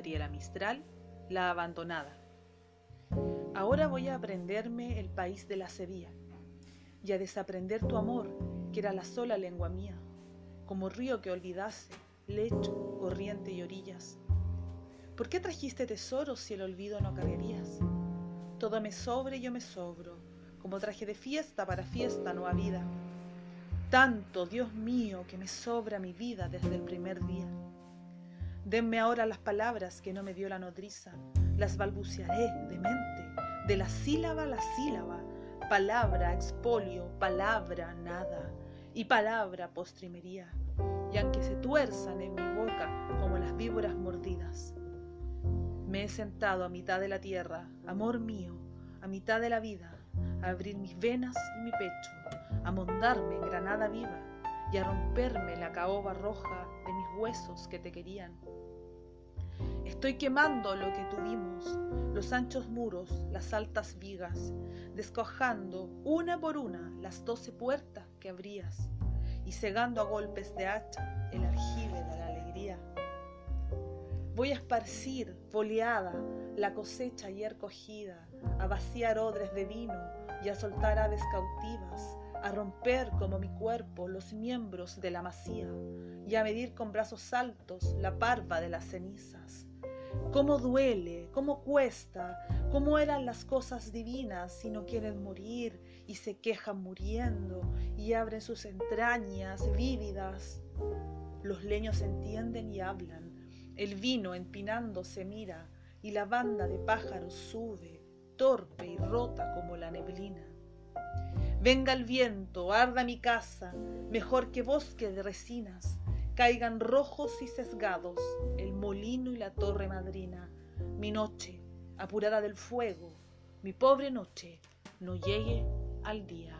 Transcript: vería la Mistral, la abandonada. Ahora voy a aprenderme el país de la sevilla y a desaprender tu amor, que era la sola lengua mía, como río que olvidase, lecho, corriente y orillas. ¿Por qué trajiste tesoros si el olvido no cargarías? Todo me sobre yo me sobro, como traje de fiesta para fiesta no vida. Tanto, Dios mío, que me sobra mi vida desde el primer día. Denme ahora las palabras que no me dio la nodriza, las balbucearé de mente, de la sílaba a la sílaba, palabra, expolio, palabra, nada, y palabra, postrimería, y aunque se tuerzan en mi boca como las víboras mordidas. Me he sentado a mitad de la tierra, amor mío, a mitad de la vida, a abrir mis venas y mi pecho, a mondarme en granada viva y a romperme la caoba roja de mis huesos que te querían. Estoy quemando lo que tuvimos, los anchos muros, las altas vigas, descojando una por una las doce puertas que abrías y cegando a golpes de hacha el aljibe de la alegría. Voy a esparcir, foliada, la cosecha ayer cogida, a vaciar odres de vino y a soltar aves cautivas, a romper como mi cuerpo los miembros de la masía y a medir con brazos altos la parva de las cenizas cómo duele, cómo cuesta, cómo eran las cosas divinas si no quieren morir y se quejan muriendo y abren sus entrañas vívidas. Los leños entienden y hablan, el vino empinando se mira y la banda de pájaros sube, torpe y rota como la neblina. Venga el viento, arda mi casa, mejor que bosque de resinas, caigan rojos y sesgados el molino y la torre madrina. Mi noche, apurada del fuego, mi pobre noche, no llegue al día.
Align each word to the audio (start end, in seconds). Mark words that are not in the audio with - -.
vería 0.00 0.18
la 0.18 0.28
Mistral, 0.28 0.82
la 1.28 1.50
abandonada. 1.50 2.16
Ahora 3.54 3.86
voy 3.86 4.08
a 4.08 4.14
aprenderme 4.14 4.98
el 4.98 5.10
país 5.10 5.46
de 5.46 5.56
la 5.56 5.68
sevilla 5.68 6.08
y 7.04 7.12
a 7.12 7.18
desaprender 7.18 7.86
tu 7.86 7.98
amor, 7.98 8.26
que 8.72 8.80
era 8.80 8.94
la 8.94 9.04
sola 9.04 9.36
lengua 9.36 9.68
mía, 9.68 9.94
como 10.64 10.88
río 10.88 11.20
que 11.20 11.30
olvidase, 11.30 11.92
lecho, 12.26 12.96
corriente 12.98 13.52
y 13.52 13.60
orillas. 13.60 14.16
¿Por 15.18 15.28
qué 15.28 15.38
trajiste 15.38 15.86
tesoros 15.86 16.40
si 16.40 16.54
el 16.54 16.62
olvido 16.62 16.98
no 17.02 17.12
cargarías? 17.12 17.80
Todo 18.58 18.80
me 18.80 18.92
sobre 18.92 19.38
yo 19.42 19.52
me 19.52 19.60
sobro, 19.60 20.16
como 20.62 20.78
traje 20.78 21.04
de 21.04 21.14
fiesta 21.14 21.66
para 21.66 21.82
fiesta 21.82 22.32
no 22.32 22.50
vida. 22.54 22.82
Tanto, 23.90 24.46
Dios 24.46 24.72
mío, 24.72 25.26
que 25.28 25.36
me 25.36 25.46
sobra 25.46 25.98
mi 25.98 26.14
vida 26.14 26.48
desde 26.48 26.74
el 26.74 26.80
primer 26.80 27.22
día. 27.26 27.69
Denme 28.70 29.00
ahora 29.00 29.26
las 29.26 29.38
palabras 29.38 30.00
que 30.00 30.12
no 30.12 30.22
me 30.22 30.32
dio 30.32 30.48
la 30.48 30.60
nodriza, 30.60 31.10
las 31.56 31.76
balbucearé 31.76 32.52
de 32.68 32.78
mente, 32.78 33.34
de 33.66 33.76
la 33.76 33.88
sílaba 33.88 34.44
a 34.44 34.46
la 34.46 34.60
sílaba, 34.76 35.20
palabra, 35.68 36.32
expolio, 36.32 37.08
palabra, 37.18 37.92
nada, 37.94 38.48
y 38.94 39.06
palabra, 39.06 39.74
postrimería, 39.74 40.46
y 41.12 41.18
aunque 41.18 41.42
se 41.42 41.56
tuerzan 41.56 42.20
en 42.20 42.36
mi 42.36 42.54
boca 42.54 42.88
como 43.20 43.38
las 43.38 43.56
víboras 43.56 43.96
mordidas. 43.96 44.72
Me 45.88 46.04
he 46.04 46.08
sentado 46.08 46.62
a 46.62 46.68
mitad 46.68 47.00
de 47.00 47.08
la 47.08 47.20
tierra, 47.20 47.68
amor 47.88 48.20
mío, 48.20 48.56
a 49.02 49.08
mitad 49.08 49.40
de 49.40 49.50
la 49.50 49.58
vida, 49.58 49.98
a 50.42 50.50
abrir 50.50 50.78
mis 50.78 50.96
venas 50.96 51.34
y 51.58 51.62
mi 51.64 51.72
pecho, 51.72 52.12
a 52.62 52.70
mondarme 52.70 53.34
en 53.34 53.42
granada 53.42 53.88
viva 53.88 54.29
y 54.72 54.76
a 54.76 54.84
romperme 54.84 55.56
la 55.56 55.72
caoba 55.72 56.14
roja 56.14 56.68
de 56.86 56.92
mis 56.92 57.06
huesos 57.18 57.68
que 57.68 57.78
te 57.78 57.90
querían. 57.90 58.38
Estoy 59.84 60.14
quemando 60.14 60.74
lo 60.76 60.92
que 60.92 61.04
tuvimos, 61.10 61.78
los 62.14 62.32
anchos 62.32 62.68
muros, 62.68 63.10
las 63.30 63.52
altas 63.52 63.98
vigas, 63.98 64.52
descojando 64.94 65.90
una 66.04 66.38
por 66.38 66.56
una 66.56 66.90
las 67.00 67.24
doce 67.24 67.52
puertas 67.52 68.06
que 68.20 68.30
abrías 68.30 68.88
y 69.44 69.52
cegando 69.52 70.00
a 70.00 70.04
golpes 70.04 70.54
de 70.56 70.66
hacha 70.66 71.28
el 71.32 71.44
aljibe 71.44 72.02
de 72.04 72.18
la 72.18 72.26
alegría. 72.26 72.78
Voy 74.34 74.52
a 74.52 74.54
esparcir, 74.54 75.36
foliada, 75.50 76.14
la 76.56 76.72
cosecha 76.72 77.26
ayer 77.26 77.58
cogida, 77.58 78.28
a 78.58 78.66
vaciar 78.66 79.18
odres 79.18 79.52
de 79.54 79.64
vino 79.64 80.00
y 80.42 80.48
a 80.48 80.54
soltar 80.54 80.98
aves 80.98 81.20
cautivas, 81.32 82.16
a 82.42 82.52
romper 82.52 83.10
como 83.18 83.38
mi 83.38 83.48
cuerpo 83.48 84.08
los 84.08 84.32
miembros 84.32 85.00
de 85.00 85.10
la 85.10 85.22
masía 85.22 85.68
y 86.26 86.34
a 86.34 86.44
medir 86.44 86.74
con 86.74 86.92
brazos 86.92 87.32
altos 87.32 87.94
la 87.98 88.18
parva 88.18 88.60
de 88.60 88.68
las 88.68 88.84
cenizas 88.84 89.66
cómo 90.32 90.58
duele, 90.58 91.28
cómo 91.32 91.60
cuesta, 91.62 92.38
cómo 92.70 92.98
eran 92.98 93.26
las 93.26 93.44
cosas 93.44 93.92
divinas 93.92 94.52
si 94.52 94.70
no 94.70 94.86
quieren 94.86 95.22
morir 95.22 96.04
y 96.06 96.16
se 96.16 96.38
quejan 96.38 96.82
muriendo 96.82 97.62
y 97.96 98.12
abren 98.12 98.40
sus 98.40 98.64
entrañas 98.64 99.70
vívidas. 99.76 100.62
Los 101.42 101.64
leños 101.64 102.00
entienden 102.00 102.70
y 102.72 102.80
hablan, 102.80 103.74
el 103.76 103.94
vino 103.96 104.34
empinando 104.34 105.04
se 105.04 105.24
mira 105.24 105.68
y 106.02 106.12
la 106.12 106.24
banda 106.24 106.66
de 106.66 106.78
pájaros 106.78 107.34
sube, 107.34 108.02
torpe 108.36 108.86
y 108.86 108.96
rota 108.96 109.54
como 109.54 109.76
la 109.76 109.90
neblina. 109.90 110.46
Venga 111.62 111.92
el 111.92 112.04
viento, 112.04 112.72
arda 112.72 113.04
mi 113.04 113.18
casa, 113.18 113.74
mejor 114.10 114.50
que 114.50 114.62
bosque 114.62 115.10
de 115.10 115.22
resinas, 115.22 115.98
caigan 116.34 116.80
rojos 116.80 117.42
y 117.42 117.48
sesgados 117.48 118.18
el 118.56 118.72
molino 118.72 119.30
y 119.30 119.36
la 119.36 119.52
torre 119.52 119.86
madrina. 119.86 120.48
Mi 120.96 121.12
noche, 121.12 121.60
apurada 121.98 122.40
del 122.40 122.56
fuego, 122.56 123.12
mi 123.62 123.74
pobre 123.74 124.10
noche, 124.10 124.58
no 125.00 125.16
llegue 125.16 125.62
al 126.02 126.26
día. 126.26 126.56